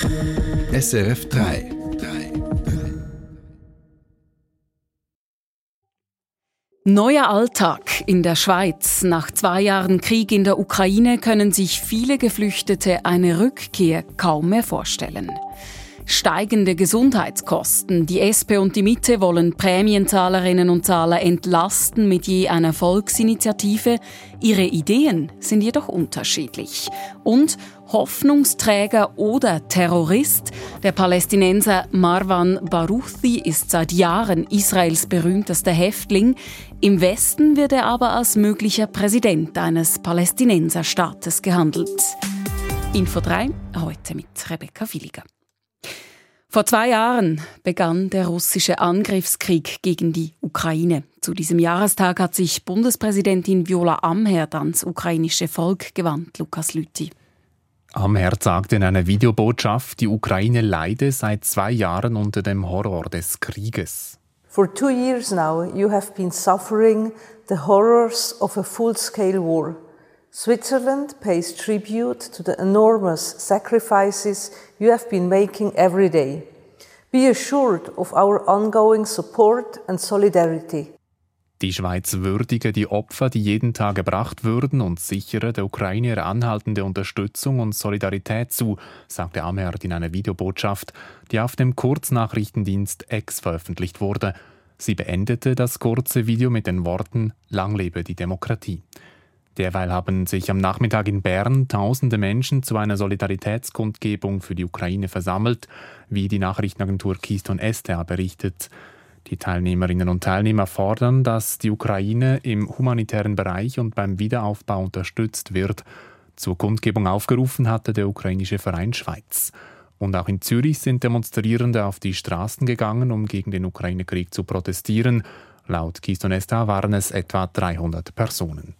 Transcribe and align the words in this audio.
SRF 0.00 1.28
3. 1.28 1.70
Neuer 6.84 7.28
Alltag 7.28 8.02
in 8.06 8.22
der 8.22 8.34
Schweiz. 8.34 9.02
Nach 9.02 9.30
zwei 9.30 9.60
Jahren 9.60 10.00
Krieg 10.00 10.32
in 10.32 10.44
der 10.44 10.58
Ukraine 10.58 11.18
können 11.18 11.52
sich 11.52 11.80
viele 11.80 12.16
Geflüchtete 12.16 13.04
eine 13.04 13.38
Rückkehr 13.38 14.02
kaum 14.16 14.48
mehr 14.48 14.62
vorstellen. 14.62 15.30
Steigende 16.04 16.74
Gesundheitskosten. 16.74 18.06
Die 18.06 18.20
SP 18.20 18.58
und 18.58 18.74
die 18.76 18.82
Mitte 18.82 19.20
wollen 19.20 19.54
Prämienzahlerinnen 19.56 20.68
und 20.70 20.84
Zahler 20.84 21.22
entlasten 21.22 22.08
mit 22.08 22.26
je 22.26 22.48
einer 22.48 22.72
Volksinitiative. 22.72 23.98
Ihre 24.40 24.62
Ideen 24.62 25.30
sind 25.38 25.62
jedoch 25.62 25.88
unterschiedlich. 25.88 26.88
Und 27.22 27.56
Hoffnungsträger 27.92 29.18
oder 29.18 29.68
Terrorist? 29.68 30.50
Der 30.82 30.92
Palästinenser 30.92 31.86
Marwan 31.92 32.58
Barouthi 32.70 33.40
ist 33.40 33.70
seit 33.70 33.92
Jahren 33.92 34.44
Israels 34.48 35.06
berühmtester 35.06 35.72
Häftling. 35.72 36.34
Im 36.80 37.00
Westen 37.00 37.56
wird 37.56 37.72
er 37.72 37.86
aber 37.86 38.10
als 38.10 38.34
möglicher 38.34 38.86
Präsident 38.86 39.56
eines 39.58 39.98
Palästinenserstaates 40.00 41.42
gehandelt. 41.42 42.02
Info 42.92 43.20
3 43.20 43.50
heute 43.78 44.14
mit 44.14 44.26
Rebecca 44.50 44.86
Williger. 44.92 45.22
Vor 46.52 46.66
zwei 46.66 46.90
Jahren 46.90 47.40
begann 47.62 48.10
der 48.10 48.26
russische 48.26 48.78
Angriffskrieg 48.78 49.80
gegen 49.80 50.12
die 50.12 50.34
Ukraine. 50.42 51.02
Zu 51.22 51.32
diesem 51.32 51.58
Jahrestag 51.58 52.20
hat 52.20 52.34
sich 52.34 52.66
Bundespräsidentin 52.66 53.70
Viola 53.70 54.00
Amherd 54.02 54.54
ans 54.54 54.84
ukrainische 54.84 55.48
Volk 55.48 55.94
gewandt, 55.94 56.38
Lukas 56.38 56.74
Lüthi. 56.74 57.08
Amherd 57.94 58.42
sagte 58.42 58.76
in 58.76 58.82
einer 58.82 59.06
Videobotschaft, 59.06 60.00
die 60.00 60.08
Ukraine 60.08 60.60
leide 60.60 61.10
seit 61.10 61.46
zwei 61.46 61.70
Jahren 61.70 62.16
unter 62.16 62.42
dem 62.42 62.68
Horror 62.68 63.04
des 63.04 63.40
Krieges. 63.40 64.18
For 64.46 64.74
two 64.74 64.90
years 64.90 65.30
now 65.30 65.64
you 65.74 65.90
have 65.90 66.12
been 66.14 66.30
suffering 66.30 67.12
the 67.48 67.60
horrors 67.66 68.36
of 68.42 68.58
a 68.58 68.62
full-scale 68.62 69.40
war. 69.40 69.74
Switzerland 70.34 71.20
pays 71.20 71.54
tribute 71.54 72.20
to 72.32 72.42
the 72.42 72.58
enormous 72.58 73.34
sacrifices 73.38 74.50
you 74.78 74.90
have 74.90 75.08
been 75.10 75.28
making 75.28 75.72
every 75.76 76.08
day. 76.08 76.48
Be 77.12 77.28
assured 77.28 77.90
of 77.98 78.14
our 78.14 78.48
ongoing 78.48 79.04
support 79.04 79.78
and 79.86 80.00
solidarity. 80.00 80.94
Die 81.60 81.70
Schweiz 81.74 82.14
würdige 82.14 82.72
die 82.72 82.86
Opfer, 82.86 83.28
die 83.28 83.42
jeden 83.42 83.74
Tag 83.74 83.96
gebracht 83.96 84.44
würden 84.44 84.80
und 84.80 84.98
sichere 84.98 85.52
der 85.52 85.66
Ukraine 85.66 86.08
ihre 86.08 86.22
anhaltende 86.22 86.84
Unterstützung 86.84 87.60
und 87.60 87.74
Solidarität 87.74 88.50
zu, 88.50 88.78
sagte 89.08 89.42
Amherd 89.42 89.84
in 89.84 89.92
einer 89.92 90.14
Videobotschaft, 90.14 90.94
die 91.30 91.38
auf 91.38 91.54
dem 91.54 91.76
Kurznachrichtendienst 91.76 93.04
X 93.10 93.40
veröffentlicht 93.40 94.00
wurde. 94.00 94.32
Sie 94.78 94.94
beendete 94.94 95.54
das 95.54 95.80
kurze 95.80 96.26
Video 96.26 96.48
mit 96.48 96.66
den 96.66 96.86
Worten 96.86 97.34
Lang 97.50 97.76
lebe 97.76 98.04
die 98.04 98.16
Demokratie. 98.16 98.80
Derweil 99.58 99.92
haben 99.92 100.26
sich 100.26 100.50
am 100.50 100.58
Nachmittag 100.58 101.08
in 101.08 101.20
Bern 101.20 101.68
tausende 101.68 102.16
Menschen 102.16 102.62
zu 102.62 102.76
einer 102.78 102.96
Solidaritätskundgebung 102.96 104.40
für 104.40 104.54
die 104.54 104.64
Ukraine 104.64 105.08
versammelt, 105.08 105.68
wie 106.08 106.28
die 106.28 106.38
Nachrichtenagentur 106.38 107.16
Keystone 107.16 107.72
STA 107.72 108.02
berichtet. 108.02 108.70
Die 109.28 109.36
Teilnehmerinnen 109.36 110.08
und 110.08 110.24
Teilnehmer 110.24 110.66
fordern, 110.66 111.22
dass 111.22 111.58
die 111.58 111.70
Ukraine 111.70 112.38
im 112.42 112.68
humanitären 112.68 113.36
Bereich 113.36 113.78
und 113.78 113.94
beim 113.94 114.18
Wiederaufbau 114.18 114.82
unterstützt 114.82 115.54
wird. 115.54 115.84
Zur 116.34 116.56
Kundgebung 116.56 117.06
aufgerufen 117.06 117.68
hatte 117.68 117.92
der 117.92 118.08
ukrainische 118.08 118.58
Verein 118.58 118.94
Schweiz. 118.94 119.52
Und 119.98 120.16
auch 120.16 120.28
in 120.28 120.40
Zürich 120.40 120.80
sind 120.80 121.04
Demonstrierende 121.04 121.84
auf 121.84 122.00
die 122.00 122.14
Straßen 122.14 122.66
gegangen, 122.66 123.12
um 123.12 123.26
gegen 123.26 123.52
den 123.52 123.66
Ukraine-Krieg 123.66 124.34
zu 124.34 124.42
protestieren. 124.42 125.22
Laut 125.68 126.02
Keystone 126.02 126.40
STA 126.40 126.66
waren 126.66 126.92
es 126.94 127.12
etwa 127.12 127.46
300 127.46 128.14
Personen. 128.14 128.74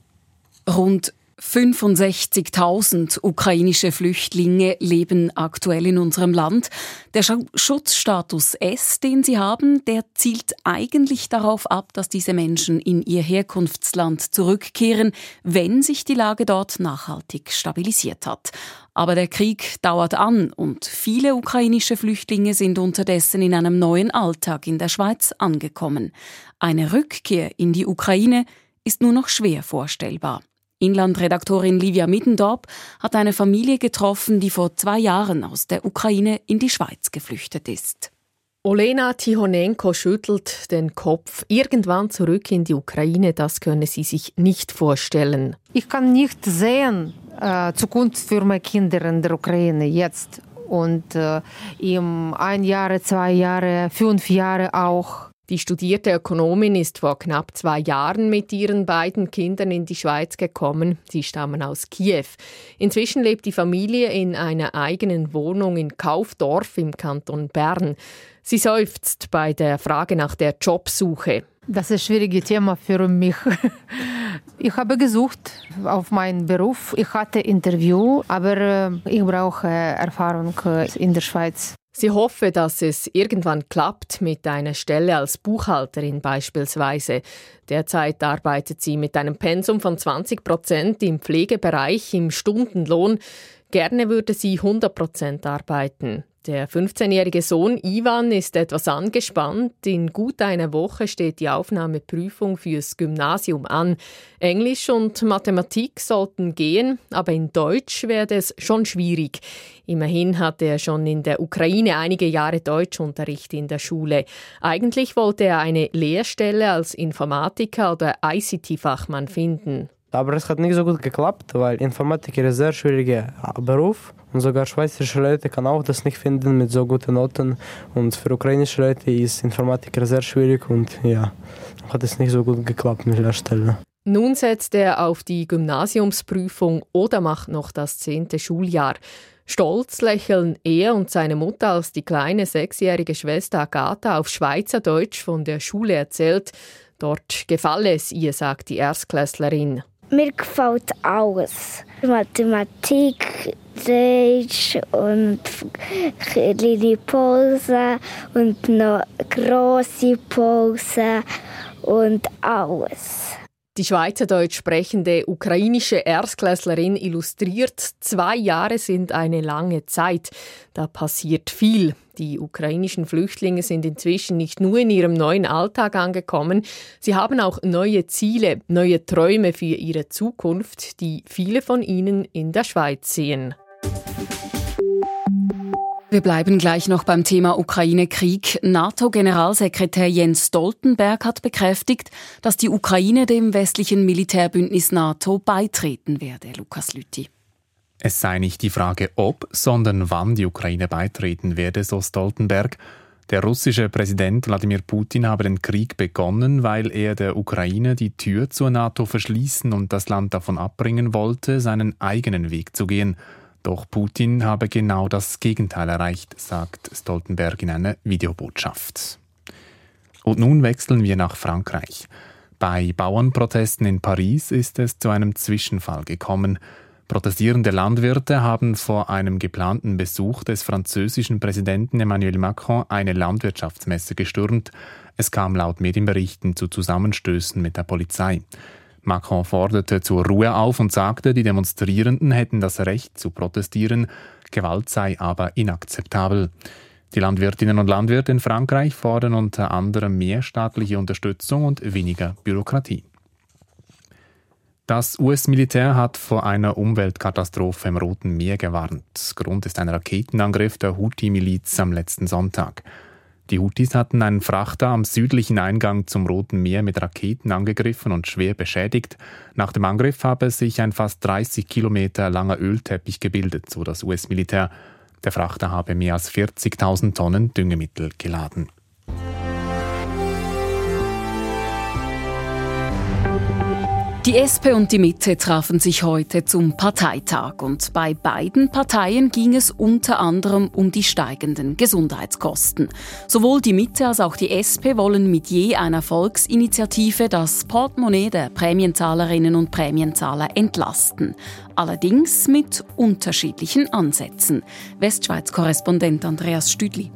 Rund 0.68 1.12
65.000 1.42 3.18
ukrainische 3.22 3.90
Flüchtlinge 3.90 4.76
leben 4.78 5.36
aktuell 5.36 5.86
in 5.86 5.98
unserem 5.98 6.32
Land. 6.32 6.70
Der 7.14 7.22
Schutzstatus 7.22 8.54
S, 8.54 9.00
den 9.00 9.24
sie 9.24 9.38
haben, 9.38 9.84
der 9.84 10.04
zielt 10.14 10.54
eigentlich 10.62 11.28
darauf 11.28 11.68
ab, 11.70 11.92
dass 11.94 12.08
diese 12.08 12.32
Menschen 12.32 12.78
in 12.78 13.02
ihr 13.02 13.22
Herkunftsland 13.22 14.20
zurückkehren, 14.34 15.12
wenn 15.42 15.82
sich 15.82 16.04
die 16.04 16.14
Lage 16.14 16.46
dort 16.46 16.78
nachhaltig 16.78 17.50
stabilisiert 17.50 18.24
hat. 18.26 18.50
Aber 18.94 19.16
der 19.16 19.28
Krieg 19.28 19.82
dauert 19.82 20.14
an 20.14 20.52
und 20.52 20.84
viele 20.84 21.34
ukrainische 21.34 21.96
Flüchtlinge 21.96 22.54
sind 22.54 22.78
unterdessen 22.78 23.42
in 23.42 23.54
einem 23.54 23.78
neuen 23.80 24.12
Alltag 24.12 24.66
in 24.68 24.78
der 24.78 24.88
Schweiz 24.88 25.34
angekommen. 25.38 26.12
Eine 26.60 26.92
Rückkehr 26.92 27.58
in 27.58 27.72
die 27.72 27.86
Ukraine 27.86 28.44
ist 28.84 29.02
nur 29.02 29.12
noch 29.12 29.28
schwer 29.28 29.62
vorstellbar. 29.62 30.40
Inlandredaktorin 30.82 31.78
Livia 31.78 32.06
Middendorp 32.06 32.66
hat 33.00 33.14
eine 33.14 33.32
Familie 33.32 33.78
getroffen, 33.78 34.40
die 34.40 34.50
vor 34.50 34.76
zwei 34.76 34.98
Jahren 34.98 35.44
aus 35.44 35.66
der 35.68 35.84
Ukraine 35.84 36.40
in 36.46 36.58
die 36.58 36.70
Schweiz 36.70 37.10
geflüchtet 37.12 37.68
ist. 37.68 38.10
Olena 38.64 39.12
Tihonenko 39.14 39.92
schüttelt 39.92 40.70
den 40.70 40.94
Kopf. 40.94 41.44
Irgendwann 41.48 42.10
zurück 42.10 42.52
in 42.52 42.62
die 42.62 42.74
Ukraine, 42.74 43.32
das 43.32 43.60
könne 43.60 43.86
sie 43.86 44.04
sich 44.04 44.34
nicht 44.36 44.70
vorstellen. 44.70 45.56
Ich 45.72 45.88
kann 45.88 46.12
nicht 46.12 46.44
sehen 46.44 47.12
äh, 47.40 47.72
Zukunft 47.72 48.18
für 48.18 48.44
meine 48.44 48.60
Kinder 48.60 49.02
in 49.02 49.22
der 49.22 49.32
Ukraine 49.32 49.86
jetzt 49.86 50.42
und 50.68 51.14
äh, 51.14 51.40
im 51.78 52.34
ein 52.34 52.62
Jahr, 52.64 53.02
zwei 53.02 53.32
Jahre, 53.32 53.90
fünf 53.90 54.30
Jahre 54.30 54.72
auch. 54.74 55.31
Die 55.52 55.58
studierte 55.58 56.10
Ökonomin 56.12 56.74
ist 56.74 57.00
vor 57.00 57.18
knapp 57.18 57.54
zwei 57.54 57.80
Jahren 57.80 58.30
mit 58.30 58.54
ihren 58.54 58.86
beiden 58.86 59.30
Kindern 59.30 59.70
in 59.70 59.84
die 59.84 59.94
Schweiz 59.94 60.38
gekommen. 60.38 60.96
Sie 61.10 61.22
stammen 61.22 61.62
aus 61.62 61.90
Kiew. 61.90 62.24
Inzwischen 62.78 63.22
lebt 63.22 63.44
die 63.44 63.52
Familie 63.52 64.10
in 64.12 64.34
einer 64.34 64.74
eigenen 64.74 65.34
Wohnung 65.34 65.76
in 65.76 65.98
Kaufdorf 65.98 66.78
im 66.78 66.92
Kanton 66.92 67.48
Bern. 67.48 67.96
Sie 68.42 68.56
seufzt 68.56 69.30
bei 69.30 69.52
der 69.52 69.76
Frage 69.78 70.16
nach 70.16 70.36
der 70.36 70.56
Jobsuche. 70.58 71.42
Das 71.66 71.90
ist 71.90 71.92
ein 71.92 71.98
schwieriges 72.06 72.44
Thema 72.44 72.74
für 72.74 73.06
mich. 73.06 73.36
Ich 74.58 74.76
habe 74.76 74.96
gesucht 74.96 75.50
auf 75.84 76.12
meinen 76.12 76.46
Beruf. 76.46 76.94
Ich 76.96 77.12
hatte 77.12 77.40
Interview, 77.40 78.22
aber 78.28 78.56
äh, 78.56 78.90
ich 79.04 79.22
brauche 79.22 79.66
Erfahrung 79.66 80.54
äh, 80.64 80.88
in 80.98 81.12
der 81.12 81.20
Schweiz. 81.20 81.74
Sie 81.94 82.10
hoffe, 82.10 82.52
dass 82.52 82.80
es 82.80 83.10
irgendwann 83.12 83.68
klappt 83.68 84.22
mit 84.22 84.46
einer 84.46 84.72
Stelle 84.72 85.18
als 85.18 85.36
Buchhalterin 85.36 86.22
beispielsweise. 86.22 87.20
Derzeit 87.68 88.22
arbeitet 88.22 88.80
sie 88.80 88.96
mit 88.96 89.14
einem 89.14 89.36
Pensum 89.36 89.78
von 89.78 89.98
20 89.98 90.42
Prozent 90.42 91.02
im 91.02 91.20
Pflegebereich 91.20 92.14
im 92.14 92.30
Stundenlohn. 92.30 93.18
Gerne 93.72 94.10
würde 94.10 94.34
sie 94.34 94.58
100 94.58 94.94
Prozent 94.94 95.46
arbeiten. 95.46 96.24
Der 96.46 96.68
15-jährige 96.68 97.40
Sohn 97.40 97.78
Ivan 97.82 98.32
ist 98.32 98.54
etwas 98.54 98.86
angespannt. 98.86 99.72
In 99.86 100.12
gut 100.12 100.42
einer 100.42 100.74
Woche 100.74 101.08
steht 101.08 101.40
die 101.40 101.48
Aufnahmeprüfung 101.48 102.58
fürs 102.58 102.98
Gymnasium 102.98 103.64
an. 103.64 103.96
Englisch 104.40 104.90
und 104.90 105.22
Mathematik 105.22 106.00
sollten 106.00 106.54
gehen, 106.54 106.98
aber 107.12 107.32
in 107.32 107.50
Deutsch 107.52 108.06
werde 108.08 108.34
es 108.34 108.54
schon 108.58 108.84
schwierig. 108.84 109.38
Immerhin 109.86 110.38
hatte 110.38 110.66
er 110.66 110.78
schon 110.78 111.06
in 111.06 111.22
der 111.22 111.40
Ukraine 111.40 111.96
einige 111.96 112.26
Jahre 112.26 112.60
Deutschunterricht 112.60 113.54
in 113.54 113.68
der 113.68 113.78
Schule. 113.78 114.26
Eigentlich 114.60 115.16
wollte 115.16 115.44
er 115.44 115.60
eine 115.60 115.88
Lehrstelle 115.92 116.72
als 116.72 116.92
Informatiker 116.92 117.92
oder 117.92 118.16
ICT-Fachmann 118.22 119.28
finden. 119.28 119.88
Aber 120.12 120.34
es 120.34 120.48
hat 120.48 120.58
nicht 120.58 120.74
so 120.74 120.84
gut 120.84 121.00
geklappt, 121.00 121.54
weil 121.54 121.80
Informatiker 121.80 122.42
ist 122.42 122.48
ein 122.48 122.52
sehr 122.52 122.72
schwieriger 122.72 123.32
Beruf. 123.58 124.12
Und 124.32 124.40
sogar 124.40 124.66
schweizerische 124.66 125.20
Leute 125.20 125.48
kann 125.48 125.66
auch 125.66 125.82
das 125.82 126.04
nicht 126.04 126.18
finden 126.18 126.58
mit 126.58 126.70
so 126.70 126.86
guten 126.86 127.14
Noten. 127.14 127.56
Und 127.94 128.14
für 128.14 128.32
ukrainische 128.32 128.82
Leute 128.82 129.10
ist 129.10 129.42
Informatiker 129.42 130.04
sehr 130.04 130.22
schwierig 130.22 130.68
und 130.68 131.00
ja, 131.02 131.32
hat 131.90 132.02
es 132.02 132.18
nicht 132.18 132.30
so 132.30 132.44
gut 132.44 132.64
geklappt 132.64 133.06
mit 133.06 133.18
der 133.18 133.32
Stelle. 133.32 133.78
Nun 134.04 134.34
setzt 134.34 134.74
er 134.74 135.06
auf 135.06 135.22
die 135.22 135.46
Gymnasiumsprüfung 135.46 136.84
oder 136.92 137.20
macht 137.20 137.48
noch 137.48 137.70
das 137.70 137.98
zehnte 137.98 138.38
Schuljahr. 138.38 138.94
Stolz 139.46 140.00
lächeln 140.02 140.58
er 140.64 140.94
und 140.94 141.10
seine 141.10 141.36
Mutter, 141.36 141.70
als 141.70 141.92
die 141.92 142.02
kleine 142.02 142.46
sechsjährige 142.46 143.14
Schwester 143.14 143.60
Agatha 143.60 144.18
auf 144.18 144.28
Schweizerdeutsch 144.28 145.22
von 145.22 145.44
der 145.44 145.60
Schule 145.60 145.94
erzählt. 145.94 146.52
Dort 146.98 147.44
gefalle 147.48 147.92
es 147.92 148.12
ihr, 148.12 148.32
sagt 148.32 148.68
die 148.68 148.76
Erstklässlerin. 148.76 149.82
Mir 150.14 150.30
gefällt 150.30 150.90
alles. 151.00 151.84
Mathematik, 152.02 153.56
Deutsch 153.74 154.78
und 154.90 155.40
kleine 156.18 156.98
Pause 156.98 157.98
und 158.34 158.68
noch 158.68 159.04
große 159.30 160.18
Pause 160.28 161.22
und 161.80 162.26
alles. 162.42 163.38
Die 163.78 163.86
schweizerdeutsch 163.86 164.56
sprechende 164.56 165.24
ukrainische 165.26 165.96
Erstklässlerin 165.96 166.94
illustriert, 166.94 167.80
zwei 168.00 168.36
Jahre 168.36 168.76
sind 168.76 169.12
eine 169.12 169.40
lange 169.40 169.86
Zeit. 169.86 170.28
Da 170.74 170.86
passiert 170.86 171.48
viel. 171.48 171.94
Die 172.18 172.38
ukrainischen 172.38 173.06
Flüchtlinge 173.06 173.62
sind 173.62 173.86
inzwischen 173.86 174.36
nicht 174.36 174.60
nur 174.60 174.76
in 174.78 174.90
ihrem 174.90 175.14
neuen 175.14 175.46
Alltag 175.46 175.96
angekommen, 175.96 176.66
sie 177.00 177.14
haben 177.14 177.40
auch 177.40 177.60
neue 177.62 178.06
Ziele, 178.06 178.60
neue 178.68 179.06
Träume 179.06 179.54
für 179.54 179.64
ihre 179.64 180.10
Zukunft, 180.10 181.00
die 181.00 181.24
viele 181.26 181.62
von 181.62 181.80
ihnen 181.80 182.26
in 182.26 182.52
der 182.52 182.64
Schweiz 182.64 183.14
sehen. 183.14 183.54
Wir 186.12 186.20
bleiben 186.20 186.58
gleich 186.58 186.88
noch 186.88 187.04
beim 187.04 187.24
Thema 187.24 187.58
Ukraine-Krieg. 187.58 188.58
NATO-Generalsekretär 188.62 190.10
Jens 190.10 190.48
Stoltenberg 190.48 191.24
hat 191.24 191.40
bekräftigt, 191.40 192.10
dass 192.42 192.58
die 192.58 192.68
Ukraine 192.68 193.24
dem 193.24 193.54
westlichen 193.54 194.04
Militärbündnis 194.04 194.92
NATO 194.92 195.38
beitreten 195.38 196.20
werde. 196.20 196.48
Lukas 196.58 196.92
Lütti. 196.92 197.30
Es 197.98 198.20
sei 198.20 198.40
nicht 198.40 198.60
die 198.60 198.68
Frage, 198.68 199.08
ob, 199.16 199.48
sondern 199.52 200.10
wann 200.10 200.34
die 200.34 200.44
Ukraine 200.44 200.86
beitreten 200.86 201.56
werde, 201.56 201.82
so 201.82 202.02
Stoltenberg. 202.02 202.76
Der 203.30 203.42
russische 203.42 203.88
Präsident 203.88 204.48
Wladimir 204.48 204.82
Putin 204.86 205.26
habe 205.26 205.44
den 205.44 205.62
Krieg 205.62 205.96
begonnen, 205.96 206.62
weil 206.62 206.92
er 206.92 207.14
der 207.14 207.38
Ukraine 207.38 207.96
die 207.96 208.14
Tür 208.14 208.50
zur 208.50 208.68
NATO 208.68 209.06
verschließen 209.06 209.72
und 209.72 209.94
das 209.94 210.10
Land 210.10 210.34
davon 210.34 210.58
abbringen 210.58 211.14
wollte, 211.14 211.62
seinen 211.62 211.98
eigenen 212.02 212.50
Weg 212.50 212.76
zu 212.76 212.86
gehen. 212.86 213.16
Doch 213.62 213.86
Putin 213.88 214.44
habe 214.44 214.68
genau 214.68 215.08
das 215.08 215.38
Gegenteil 215.38 215.88
erreicht, 215.88 216.38
sagt 216.38 216.90
Stoltenberg 216.92 217.62
in 217.62 217.70
einer 217.70 217.96
Videobotschaft. 218.02 219.18
Und 220.24 220.38
nun 220.38 220.62
wechseln 220.62 221.02
wir 221.02 221.16
nach 221.16 221.36
Frankreich. 221.36 222.08
Bei 222.58 222.92
Bauernprotesten 222.92 223.86
in 223.86 224.00
Paris 224.00 224.50
ist 224.50 224.78
es 224.78 224.98
zu 224.98 225.10
einem 225.10 225.34
Zwischenfall 225.34 226.04
gekommen. 226.04 226.58
Protestierende 227.08 227.70
Landwirte 227.70 228.40
haben 228.40 228.74
vor 228.74 229.10
einem 229.10 229.38
geplanten 229.38 229.96
Besuch 229.96 230.44
des 230.44 230.62
französischen 230.62 231.40
Präsidenten 231.40 232.00
Emmanuel 232.00 232.38
Macron 232.38 232.84
eine 232.88 233.12
Landwirtschaftsmesse 233.12 234.14
gestürmt. 234.14 234.70
Es 235.16 235.30
kam 235.30 235.54
laut 235.54 235.80
Medienberichten 235.80 236.56
zu 236.56 236.68
Zusammenstößen 236.68 237.60
mit 237.60 237.76
der 237.76 237.82
Polizei. 237.82 238.42
Macron 239.02 239.44
forderte 239.44 240.00
zur 240.00 240.26
Ruhe 240.26 240.54
auf 240.54 240.80
und 240.80 240.92
sagte, 240.92 241.34
die 241.34 241.42
Demonstrierenden 241.42 242.30
hätten 242.30 242.60
das 242.60 242.80
Recht 242.80 243.18
zu 243.18 243.30
protestieren, 243.30 244.06
Gewalt 244.50 244.88
sei 244.88 245.18
aber 245.18 245.56
inakzeptabel. 245.56 246.50
Die 247.14 247.20
Landwirtinnen 247.20 247.78
und 247.78 247.88
Landwirte 247.88 248.32
in 248.32 248.40
Frankreich 248.40 248.94
fordern 248.94 249.34
unter 249.34 249.70
anderem 249.70 250.16
mehr 250.16 250.42
staatliche 250.42 250.98
Unterstützung 250.98 251.64
und 251.64 251.94
weniger 251.94 252.36
Bürokratie. 252.44 253.04
Das 254.86 255.18
US-Militär 255.18 255.94
hat 255.94 256.16
vor 256.16 256.44
einer 256.44 256.76
Umweltkatastrophe 256.76 257.88
im 257.88 257.96
Roten 257.96 258.36
Meer 258.36 258.58
gewarnt. 258.58 259.32
Grund 259.36 259.64
ist 259.64 259.78
ein 259.78 259.88
Raketenangriff 259.88 260.76
der 260.76 260.96
Houthi-Miliz 260.96 261.78
am 261.80 261.92
letzten 261.92 262.26
Sonntag. 262.26 262.82
Die 263.50 263.58
Houthis 263.58 263.94
hatten 263.94 264.22
einen 264.22 264.40
Frachter 264.40 264.88
am 264.88 265.04
südlichen 265.04 265.58
Eingang 265.58 266.06
zum 266.06 266.26
Roten 266.26 266.62
Meer 266.62 266.82
mit 266.82 267.02
Raketen 267.02 267.52
angegriffen 267.52 268.12
und 268.12 268.26
schwer 268.26 268.54
beschädigt. 268.54 269.18
Nach 269.54 269.72
dem 269.72 269.84
Angriff 269.84 270.24
habe 270.24 270.50
sich 270.50 270.80
ein 270.80 270.92
fast 270.92 271.24
30 271.24 271.66
Kilometer 271.66 272.30
langer 272.30 272.58
Ölteppich 272.58 273.20
gebildet, 273.20 273.68
so 273.68 273.84
das 273.84 274.04
US-Militär. 274.04 274.70
Der 275.24 275.32
Frachter 275.32 275.70
habe 275.70 275.94
mehr 275.94 276.14
als 276.14 276.32
40.000 276.32 277.14
Tonnen 277.14 277.52
Düngemittel 277.54 278.10
geladen. 278.16 278.68
Die 284.24 284.36
SP 284.38 284.70
und 284.70 284.92
die 284.92 285.00
Mitte 285.00 285.36
trafen 285.36 285.80
sich 285.80 286.04
heute 286.04 286.44
zum 286.44 286.76
Parteitag 286.76 287.54
und 287.60 287.92
bei 287.92 288.14
beiden 288.14 288.70
Parteien 288.70 289.30
ging 289.30 289.56
es 289.56 289.72
unter 289.72 290.20
anderem 290.20 290.68
um 290.68 290.92
die 290.92 291.02
steigenden 291.02 291.76
Gesundheitskosten. 291.76 292.88
Sowohl 293.26 293.60
die 293.60 293.72
Mitte 293.72 294.06
als 294.06 294.20
auch 294.20 294.36
die 294.36 294.52
SP 294.54 294.94
wollen 294.94 295.28
mit 295.28 295.48
je 295.48 295.74
einer 295.74 296.02
Volksinitiative 296.02 297.28
das 297.28 297.64
Portemonnaie 297.64 298.30
der 298.30 298.50
Prämienzahlerinnen 298.50 299.56
und 299.56 299.72
Prämienzahler 299.72 300.50
entlasten. 300.54 301.34
Allerdings 301.74 302.46
mit 302.46 302.84
unterschiedlichen 302.94 303.92
Ansätzen. 303.92 304.62
Westschweiz-Korrespondent 305.00 306.24
Andreas 306.24 306.70
Stüdli. 306.70 307.10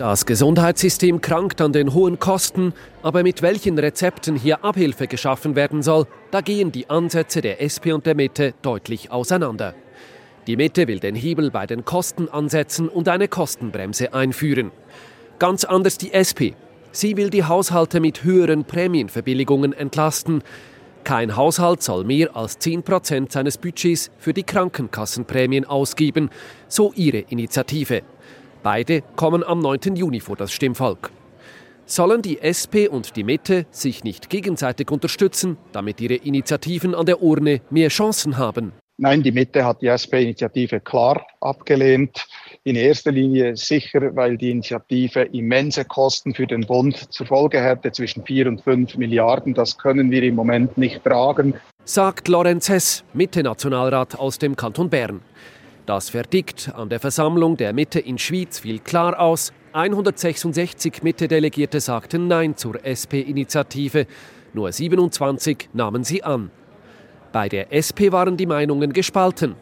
Das 0.00 0.24
Gesundheitssystem 0.24 1.20
krankt 1.20 1.60
an 1.60 1.74
den 1.74 1.92
hohen 1.92 2.18
Kosten, 2.18 2.72
aber 3.02 3.22
mit 3.22 3.42
welchen 3.42 3.78
Rezepten 3.78 4.34
hier 4.34 4.64
Abhilfe 4.64 5.06
geschaffen 5.06 5.56
werden 5.56 5.82
soll, 5.82 6.06
da 6.30 6.40
gehen 6.40 6.72
die 6.72 6.88
Ansätze 6.88 7.42
der 7.42 7.60
SP 7.60 7.92
und 7.92 8.06
der 8.06 8.14
Mitte 8.14 8.54
deutlich 8.62 9.10
auseinander. 9.10 9.74
Die 10.46 10.56
Mitte 10.56 10.88
will 10.88 11.00
den 11.00 11.14
Hebel 11.14 11.50
bei 11.50 11.66
den 11.66 11.84
Kosten 11.84 12.30
ansetzen 12.30 12.88
und 12.88 13.08
eine 13.08 13.28
Kostenbremse 13.28 14.14
einführen. 14.14 14.70
Ganz 15.38 15.64
anders 15.64 15.98
die 15.98 16.14
SP. 16.16 16.56
Sie 16.92 17.18
will 17.18 17.28
die 17.28 17.44
Haushalte 17.44 18.00
mit 18.00 18.24
höheren 18.24 18.64
Prämienverbilligungen 18.64 19.74
entlasten. 19.74 20.42
Kein 21.04 21.36
Haushalt 21.36 21.82
soll 21.82 22.04
mehr 22.04 22.34
als 22.34 22.58
10% 22.58 23.30
seines 23.30 23.58
Budgets 23.58 24.10
für 24.16 24.32
die 24.32 24.44
Krankenkassenprämien 24.44 25.66
ausgeben, 25.66 26.30
so 26.68 26.90
ihre 26.94 27.18
Initiative. 27.18 28.00
Beide 28.62 29.02
kommen 29.16 29.42
am 29.42 29.60
9. 29.60 29.96
Juni 29.96 30.20
vor 30.20 30.36
das 30.36 30.52
Stimmvolk. 30.52 31.10
Sollen 31.86 32.22
die 32.22 32.40
SP 32.44 32.86
und 32.86 33.16
die 33.16 33.24
Mitte 33.24 33.66
sich 33.70 34.04
nicht 34.04 34.28
gegenseitig 34.28 34.90
unterstützen, 34.90 35.56
damit 35.72 36.00
ihre 36.00 36.14
Initiativen 36.14 36.94
an 36.94 37.06
der 37.06 37.22
Urne 37.22 37.62
mehr 37.70 37.88
Chancen 37.88 38.36
haben? 38.36 38.72
Nein, 38.98 39.22
die 39.22 39.32
Mitte 39.32 39.64
hat 39.64 39.80
die 39.80 39.86
SP-Initiative 39.88 40.78
klar 40.78 41.24
abgelehnt. 41.40 42.26
In 42.64 42.76
erster 42.76 43.10
Linie 43.10 43.56
sicher, 43.56 44.14
weil 44.14 44.36
die 44.36 44.50
Initiative 44.50 45.22
immense 45.22 45.86
Kosten 45.86 46.34
für 46.34 46.46
den 46.46 46.66
Bund 46.66 47.10
zur 47.10 47.26
Folge 47.26 47.62
hätte, 47.62 47.92
zwischen 47.92 48.26
4 48.26 48.46
und 48.46 48.60
5 48.60 48.98
Milliarden. 48.98 49.54
Das 49.54 49.78
können 49.78 50.10
wir 50.10 50.22
im 50.22 50.34
Moment 50.34 50.76
nicht 50.76 51.02
tragen. 51.02 51.54
Sagt 51.84 52.28
Lorenz 52.28 52.68
Hess, 52.68 53.02
Mitte-Nationalrat 53.14 54.18
aus 54.18 54.38
dem 54.38 54.54
Kanton 54.54 54.90
Bern. 54.90 55.22
Das 55.90 56.10
Verdikt 56.10 56.70
an 56.72 56.88
der 56.88 57.00
Versammlung 57.00 57.56
der 57.56 57.72
Mitte 57.72 57.98
in 57.98 58.16
Schwyz 58.16 58.60
fiel 58.60 58.78
klar 58.78 59.18
aus. 59.18 59.52
166 59.72 61.02
Mitte-Delegierte 61.02 61.80
sagten 61.80 62.28
Nein 62.28 62.56
zur 62.56 62.76
SP-Initiative. 62.86 64.06
Nur 64.52 64.70
27 64.70 65.70
nahmen 65.72 66.04
sie 66.04 66.22
an. 66.22 66.52
Bei 67.32 67.48
der 67.48 67.72
SP 67.74 68.12
waren 68.12 68.36
die 68.36 68.46
Meinungen 68.46 68.92
gespalten. 68.92 69.56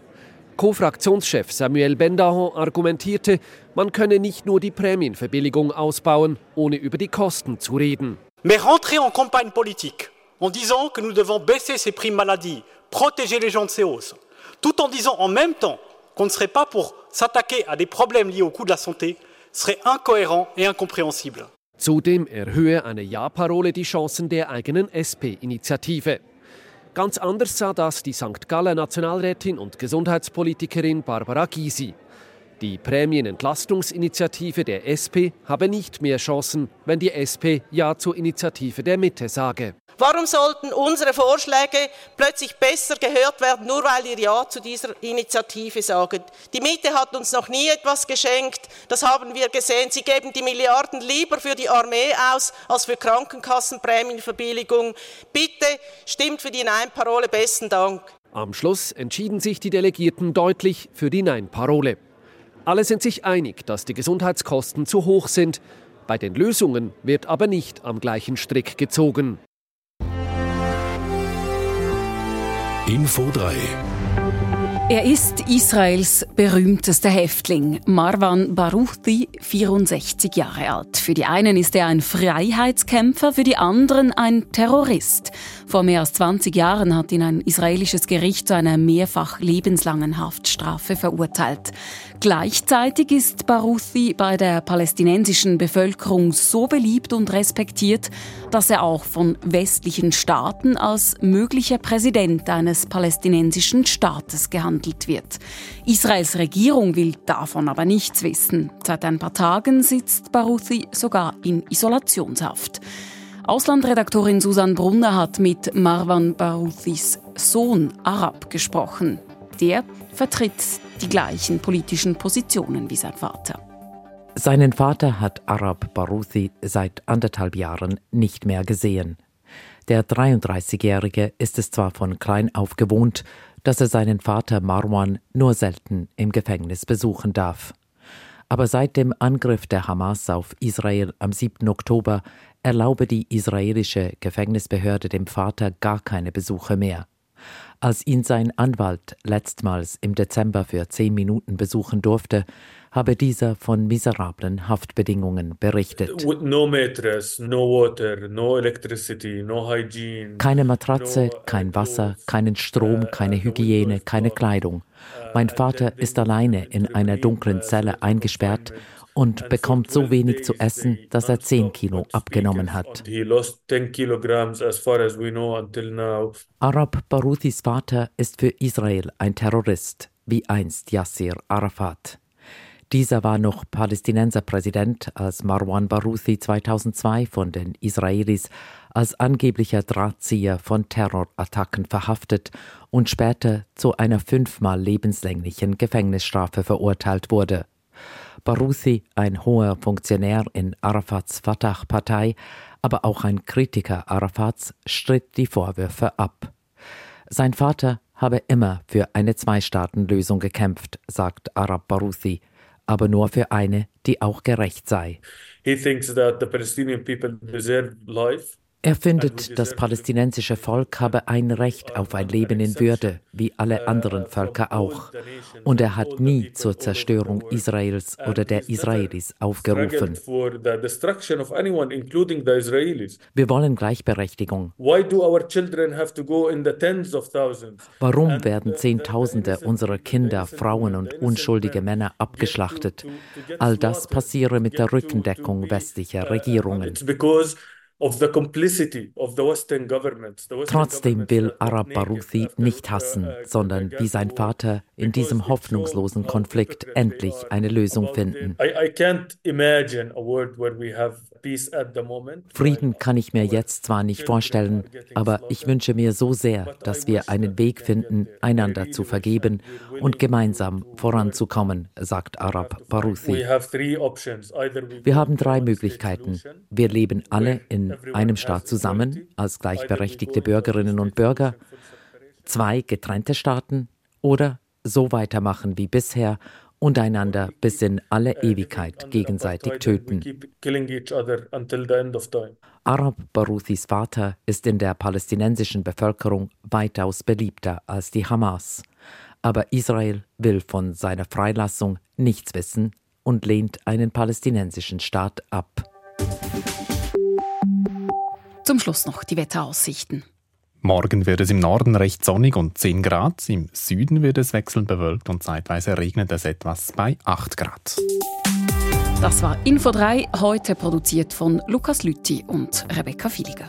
Co-Fraktionschef 0.58 1.50
Samuel 1.50 1.96
Bendahon 1.96 2.54
argumentierte, 2.54 3.40
man 3.74 3.90
könne 3.90 4.18
nicht 4.18 4.44
nur 4.44 4.60
die 4.60 4.70
Prämienverbilligung 4.70 5.72
ausbauen, 5.72 6.36
ohne 6.54 6.76
über 6.76 6.98
die 6.98 7.08
Kosten 7.08 7.58
zu 7.58 7.76
reden. 7.76 8.18
Mais 8.42 8.62
rentrer 8.62 9.02
en 9.02 9.10
campagne 9.10 9.50
politique 9.50 10.10
en 10.40 10.50
disant 10.50 10.90
que 10.92 11.00
nous 11.00 11.14
devons 11.14 11.40
baisser 11.40 11.78
ces 11.78 11.92
primes 11.92 12.16
maladie, 12.16 12.62
protéger 12.90 13.38
les 13.40 13.48
gens 13.48 13.64
de 13.64 13.70
ces 13.70 13.82
hausses, 13.82 14.14
tout 14.60 14.78
en 14.82 14.88
disant 14.88 15.16
en 15.18 15.28
même 15.28 15.54
temps 15.54 15.78
qu'on 16.18 16.24
ne 16.24 16.30
serait 16.30 16.48
pas 16.48 16.66
pour 16.66 16.94
s'attaquer 17.10 17.64
à 17.68 17.76
des 17.76 17.86
problèmes 17.86 18.28
liés 18.28 18.42
au 18.42 18.50
coût 18.50 18.64
de 18.64 18.70
la 18.70 18.76
santé, 18.76 19.16
serait 19.52 19.78
incohérent 19.84 20.48
et 20.56 20.66
incompréhensible. 20.66 21.46
Zudem 21.78 22.26
erhöhe 22.26 22.84
eine 22.84 23.02
Ja-Parole 23.02 23.72
die 23.72 23.84
Chancen 23.84 24.28
der 24.28 24.50
eigenen 24.50 24.88
SP-Initiative. 24.92 26.18
Ganz 26.92 27.18
anders 27.18 27.56
sah 27.56 27.72
das 27.72 28.02
die 28.02 28.12
St. 28.12 28.48
Galler 28.48 28.74
Nationalrätin 28.74 29.58
und 29.58 29.78
Gesundheitspolitikerin 29.78 31.04
Barbara 31.04 31.46
Gysi. 31.46 31.94
Die 32.60 32.78
Prämienentlastungsinitiative 32.78 34.64
der 34.64 34.88
SP 34.90 35.30
habe 35.44 35.68
nicht 35.68 36.02
mehr 36.02 36.16
Chancen, 36.16 36.68
wenn 36.84 36.98
die 36.98 37.12
SP 37.14 37.62
Ja 37.70 37.96
zur 37.96 38.16
Initiative 38.16 38.82
der 38.82 38.98
Mitte 38.98 39.28
sage. 39.28 39.74
Warum 40.00 40.26
sollten 40.26 40.72
unsere 40.72 41.12
Vorschläge 41.12 41.90
plötzlich 42.16 42.54
besser 42.54 42.94
gehört 42.94 43.40
werden, 43.40 43.66
nur 43.66 43.82
weil 43.82 44.06
ihr 44.06 44.16
Ja 44.16 44.48
zu 44.48 44.60
dieser 44.60 44.90
Initiative 45.02 45.82
sagt? 45.82 46.22
Die 46.52 46.60
Mitte 46.60 46.94
hat 46.94 47.16
uns 47.16 47.32
noch 47.32 47.48
nie 47.48 47.68
etwas 47.68 48.06
geschenkt, 48.06 48.68
das 48.86 49.02
haben 49.02 49.34
wir 49.34 49.48
gesehen. 49.48 49.90
Sie 49.90 50.02
geben 50.02 50.32
die 50.32 50.42
Milliarden 50.42 51.00
lieber 51.00 51.40
für 51.40 51.56
die 51.56 51.68
Armee 51.68 52.14
aus 52.32 52.52
als 52.68 52.84
für 52.84 52.96
Krankenkassenprämienverbilligung. 52.96 54.94
Bitte 55.32 55.66
stimmt 56.06 56.42
für 56.42 56.52
die 56.52 56.62
Nein-Parole. 56.62 57.26
Besten 57.28 57.68
Dank. 57.68 58.00
Am 58.32 58.54
Schluss 58.54 58.92
entschieden 58.92 59.40
sich 59.40 59.58
die 59.58 59.70
Delegierten 59.70 60.32
deutlich 60.32 60.88
für 60.92 61.10
die 61.10 61.22
Nein-Parole. 61.22 61.98
Alle 62.64 62.84
sind 62.84 63.02
sich 63.02 63.24
einig, 63.24 63.66
dass 63.66 63.84
die 63.84 63.94
Gesundheitskosten 63.94 64.86
zu 64.86 65.06
hoch 65.06 65.26
sind. 65.26 65.60
Bei 66.06 66.18
den 66.18 66.36
Lösungen 66.36 66.92
wird 67.02 67.26
aber 67.26 67.48
nicht 67.48 67.84
am 67.84 67.98
gleichen 67.98 68.36
Strick 68.36 68.78
gezogen. 68.78 69.40
Info 72.88 73.28
3 73.30 73.54
Er 74.88 75.04
ist 75.04 75.40
Israels 75.46 76.26
berühmtester 76.36 77.10
Häftling, 77.10 77.80
Marwan 77.84 78.54
Baruchi, 78.54 79.28
64 79.42 80.34
Jahre 80.34 80.72
alt. 80.72 80.96
Für 80.96 81.12
die 81.12 81.26
einen 81.26 81.58
ist 81.58 81.76
er 81.76 81.86
ein 81.86 82.00
Freiheitskämpfer, 82.00 83.34
für 83.34 83.44
die 83.44 83.58
anderen 83.58 84.12
ein 84.12 84.50
Terrorist. 84.52 85.32
Vor 85.66 85.82
mehr 85.82 86.00
als 86.00 86.14
20 86.14 86.56
Jahren 86.56 86.96
hat 86.96 87.12
ihn 87.12 87.20
ein 87.20 87.42
israelisches 87.42 88.06
Gericht 88.06 88.48
zu 88.48 88.54
einer 88.54 88.78
mehrfach 88.78 89.38
lebenslangen 89.38 90.16
Haftstrafe 90.58 90.96
verurteilt. 90.96 91.70
Gleichzeitig 92.20 93.12
ist 93.12 93.46
Baruchi 93.46 94.14
bei 94.14 94.36
der 94.36 94.60
palästinensischen 94.60 95.56
Bevölkerung 95.56 96.32
so 96.32 96.66
beliebt 96.66 97.12
und 97.12 97.32
respektiert, 97.32 98.10
dass 98.50 98.70
er 98.70 98.82
auch 98.82 99.04
von 99.04 99.38
westlichen 99.44 100.12
Staaten 100.12 100.76
als 100.76 101.14
möglicher 101.20 101.78
Präsident 101.78 102.48
eines 102.50 102.86
palästinensischen 102.86 103.86
Staates 103.86 104.50
gehandelt 104.50 105.06
wird. 105.06 105.38
Israels 105.86 106.36
Regierung 106.38 106.96
will 106.96 107.14
davon 107.26 107.68
aber 107.68 107.84
nichts 107.84 108.22
wissen. 108.22 108.70
Seit 108.84 109.04
ein 109.04 109.18
paar 109.18 109.32
Tagen 109.32 109.82
sitzt 109.82 110.32
Baruchi 110.32 110.88
sogar 110.92 111.34
in 111.44 111.62
Isolationshaft. 111.70 112.80
Auslandredaktorin 113.46 114.42
Susan 114.42 114.74
Brunner 114.74 115.16
hat 115.16 115.38
mit 115.38 115.74
Marwan 115.74 116.34
Baruthis 116.34 117.18
Sohn 117.34 117.94
Arab 118.02 118.50
gesprochen. 118.50 119.20
Der 119.60 119.84
vertritt 120.18 120.80
die 121.00 121.08
gleichen 121.08 121.60
politischen 121.60 122.16
Positionen 122.16 122.90
wie 122.90 122.96
sein 122.96 123.12
Vater. 123.12 123.60
Seinen 124.34 124.72
Vater 124.72 125.20
hat 125.20 125.42
Arab 125.46 125.94
Baruthi 125.94 126.50
seit 126.60 127.06
anderthalb 127.06 127.54
Jahren 127.54 128.00
nicht 128.10 128.44
mehr 128.44 128.64
gesehen. 128.64 129.16
Der 129.86 130.02
33-Jährige 130.04 131.34
ist 131.38 131.56
es 131.60 131.70
zwar 131.70 131.92
von 131.92 132.18
klein 132.18 132.52
auf 132.52 132.74
gewohnt, 132.74 133.22
dass 133.62 133.80
er 133.80 133.86
seinen 133.86 134.18
Vater 134.18 134.60
Marwan 134.60 135.20
nur 135.34 135.54
selten 135.54 136.08
im 136.16 136.32
Gefängnis 136.32 136.84
besuchen 136.84 137.32
darf. 137.32 137.72
Aber 138.48 138.66
seit 138.66 138.96
dem 138.96 139.14
Angriff 139.20 139.68
der 139.68 139.86
Hamas 139.86 140.28
auf 140.30 140.56
Israel 140.58 141.14
am 141.20 141.30
7. 141.30 141.68
Oktober 141.68 142.22
erlaube 142.64 143.06
die 143.06 143.24
israelische 143.32 144.14
Gefängnisbehörde 144.18 145.08
dem 145.08 145.28
Vater 145.28 145.70
gar 145.70 146.00
keine 146.00 146.32
Besuche 146.32 146.76
mehr. 146.76 147.06
Als 147.80 148.06
ihn 148.06 148.24
sein 148.24 148.52
Anwalt 148.56 149.16
letztmals 149.24 149.98
im 150.00 150.14
Dezember 150.14 150.64
für 150.64 150.88
zehn 150.88 151.14
Minuten 151.14 151.56
besuchen 151.56 152.02
durfte, 152.02 152.44
habe 152.90 153.16
dieser 153.16 153.54
von 153.54 153.86
miserablen 153.86 154.68
Haftbedingungen 154.68 155.54
berichtet. 155.60 156.24
Keine 160.38 160.64
Matratze, 160.64 161.30
kein 161.46 161.74
Wasser, 161.74 162.16
keinen 162.26 162.56
Strom, 162.56 163.08
keine 163.12 163.42
Hygiene, 163.42 164.00
keine 164.00 164.30
Kleidung. 164.30 164.82
Mein 165.34 165.48
Vater 165.48 165.92
ist 165.98 166.18
alleine 166.18 166.64
in 166.64 166.92
einer 166.94 167.16
dunklen 167.16 167.62
Zelle 167.62 168.02
eingesperrt 168.02 168.72
und 169.18 169.48
bekommt 169.48 169.90
so 169.90 170.10
wenig 170.10 170.44
zu 170.44 170.54
essen, 170.60 170.96
dass 171.10 171.28
er 171.28 171.40
10 171.40 171.72
Kilo 171.72 172.06
abgenommen 172.12 172.72
hat. 172.72 173.02
Arab 176.60 176.98
Baruthis 177.08 177.60
Vater 177.60 178.10
ist 178.16 178.38
für 178.38 178.50
Israel 178.60 179.10
ein 179.18 179.34
Terrorist, 179.34 180.08
wie 180.24 180.48
einst 180.48 180.92
Yasser 180.92 181.34
Arafat. 181.48 182.20
Dieser 182.92 183.24
war 183.24 183.38
noch 183.38 183.64
Palästinenserpräsident, 183.68 185.10
als 185.16 185.42
Marwan 185.42 185.88
Baruthi 185.88 186.38
2002 186.38 187.26
von 187.26 187.50
den 187.50 187.74
Israelis 187.80 188.48
als 188.94 189.18
angeblicher 189.18 189.82
Drahtzieher 189.82 190.60
von 190.60 190.88
Terrorattacken 190.88 191.86
verhaftet 191.86 192.52
und 192.90 193.10
später 193.10 193.64
zu 193.74 193.96
einer 193.96 194.20
fünfmal 194.20 194.80
lebenslänglichen 194.80 195.76
Gefängnisstrafe 195.76 196.62
verurteilt 196.62 197.32
wurde. 197.32 197.66
Baruthi, 198.44 199.04
ein 199.14 199.44
hoher 199.44 199.76
Funktionär 199.76 200.44
in 200.52 200.76
Arafats 200.80 201.40
Fatah-Partei, 201.40 202.34
aber 202.82 203.04
auch 203.04 203.24
ein 203.24 203.44
Kritiker 203.44 204.10
Arafats, 204.10 204.74
stritt 204.86 205.36
die 205.36 205.46
Vorwürfe 205.46 206.18
ab. 206.18 206.52
Sein 207.30 207.54
Vater 207.54 208.00
habe 208.14 208.42
immer 208.48 208.82
für 208.86 209.08
eine 209.14 209.36
Zwei-Staaten-Lösung 209.36 210.40
gekämpft, 210.40 210.98
sagt 211.06 211.56
Arab 211.56 211.88
Baruthi, 211.88 212.40
aber 212.86 213.08
nur 213.08 213.28
für 213.28 213.50
eine, 213.50 213.88
die 214.06 214.20
auch 214.20 214.42
gerecht 214.42 214.88
sei. 214.88 215.20
He 215.62 215.76
thinks 215.76 216.12
that 216.14 216.40
the 216.40 216.46
Palestinian 216.46 217.04
people 217.04 217.38
deserve 217.40 217.96
life 218.06 218.57
er 218.80 218.94
findet, 218.94 219.58
das 219.58 219.74
palästinensische 219.74 220.54
Volk 220.54 221.00
habe 221.00 221.26
ein 221.26 221.50
Recht 221.50 221.96
auf 221.96 222.14
ein 222.14 222.28
Leben 222.28 222.60
in 222.60 222.78
Würde, 222.78 223.18
wie 223.32 223.52
alle 223.56 223.88
anderen 223.88 224.26
Völker 224.26 224.72
auch. 224.72 225.12
Und 225.64 225.80
er 225.80 225.96
hat 225.96 226.20
nie 226.20 226.52
zur 226.52 226.78
Zerstörung 226.78 227.42
Israels 227.50 228.16
oder 228.28 228.44
der 228.44 228.68
Israelis 228.68 229.34
aufgerufen. 229.40 230.16
Wir 233.34 233.48
wollen 233.48 233.74
Gleichberechtigung. 233.74 234.72
Warum 237.98 238.44
werden 238.44 238.76
Zehntausende 238.76 239.58
unserer 239.58 239.98
Kinder, 239.98 240.46
Frauen 240.46 240.94
und 240.94 241.14
unschuldige 241.14 241.82
Männer 241.82 242.14
abgeschlachtet? 242.18 243.04
All 243.58 243.76
das 243.76 244.06
passiere 244.06 244.60
mit 244.60 244.78
der 244.78 244.92
Rückendeckung 244.92 245.68
westlicher 245.68 246.30
Regierungen. 246.30 246.94
Trotzdem 250.66 251.30
will 251.30 251.52
Arab 251.58 251.92
Baruthi 251.92 252.48
nicht 252.56 252.90
hassen, 252.90 253.28
sondern 253.44 253.90
wie 253.98 254.06
sein 254.06 254.30
Vater 254.30 254.84
in 254.96 255.10
diesem 255.10 255.48
hoffnungslosen 255.48 256.26
Konflikt 256.26 256.86
endlich 256.94 257.34
eine 257.50 257.68
Lösung 257.68 258.14
finden. 258.14 258.56
Frieden 262.54 262.98
kann 262.98 263.16
ich 263.16 263.32
mir 263.32 263.44
jetzt 263.44 263.86
zwar 263.86 264.02
nicht 264.02 264.26
vorstellen, 264.26 264.84
aber 265.14 265.40
ich 265.48 265.66
wünsche 265.66 265.94
mir 265.94 266.12
so 266.12 266.32
sehr, 266.32 266.76
dass 266.82 267.06
wir 267.06 267.28
einen 267.28 267.58
Weg 267.58 267.80
finden, 267.80 268.28
einander 268.40 268.90
zu 268.90 269.04
vergeben 269.04 269.62
und 270.00 270.18
gemeinsam 270.18 270.84
voranzukommen, 270.96 271.88
sagt 271.98 272.40
Arab 272.40 272.88
Baruthi. 272.88 273.44
Wir 275.04 275.14
haben 275.14 275.36
drei 275.36 275.60
Möglichkeiten. 275.60 276.40
Wir 276.70 276.88
leben 276.88 277.24
alle 277.30 277.60
in 277.68 277.87
einem 278.12 278.36
Staat 278.36 278.66
zusammen 278.66 279.28
als 279.36 279.58
gleichberechtigte 279.58 280.42
Bürgerinnen 280.42 281.00
und 281.00 281.14
Bürger, 281.14 281.54
zwei 282.44 282.82
getrennte 282.82 283.34
Staaten 283.34 283.88
oder 284.20 284.60
so 284.84 285.12
weitermachen 285.12 285.76
wie 285.78 285.86
bisher 285.86 286.38
und 286.78 286.98
einander 286.98 287.50
bis 287.60 287.82
in 287.82 288.00
alle 288.08 288.42
Ewigkeit 288.42 289.10
gegenseitig 289.10 289.78
töten. 289.80 290.22
Arab 292.84 293.16
Baruthis 293.32 293.86
Vater 293.86 294.36
ist 294.46 294.66
in 294.66 294.78
der 294.78 294.94
palästinensischen 294.94 295.82
Bevölkerung 295.82 296.50
weitaus 296.62 297.22
beliebter 297.22 297.82
als 297.86 298.10
die 298.10 298.24
Hamas. 298.24 298.82
Aber 299.42 299.72
Israel 299.72 300.24
will 300.38 300.60
von 300.60 300.94
seiner 300.94 301.24
Freilassung 301.24 301.98
nichts 302.16 302.54
wissen 302.54 302.92
und 303.22 303.44
lehnt 303.46 303.86
einen 303.86 304.10
palästinensischen 304.10 305.00
Staat 305.00 305.42
ab. 305.50 305.82
Zum 308.68 308.80
Schluss 308.80 309.06
noch 309.06 309.24
die 309.24 309.38
Wetteraussichten. 309.38 310.24
Morgen 310.82 311.24
wird 311.24 311.40
es 311.40 311.48
im 311.48 311.58
Norden 311.58 311.96
recht 311.96 312.22
sonnig 312.22 312.54
und 312.54 312.76
10 312.76 313.02
Grad. 313.02 313.48
Im 313.48 313.70
Süden 313.72 314.20
wird 314.20 314.36
es 314.36 314.52
wechselnd 314.52 314.86
bewölkt 314.88 315.30
und 315.30 315.42
zeitweise 315.42 315.96
regnet 315.96 316.30
es 316.32 316.44
etwas 316.44 316.92
bei 316.94 317.16
8 317.24 317.56
Grad. 317.56 317.96
Das 319.22 319.40
war 319.42 319.56
Info 319.64 319.90
3, 319.90 320.28
heute 320.38 320.74
produziert 320.74 321.32
von 321.32 321.62
Lukas 321.66 322.02
Lütti 322.02 322.44
und 322.46 322.84
Rebecca 322.94 323.30
Filiger. 323.30 323.68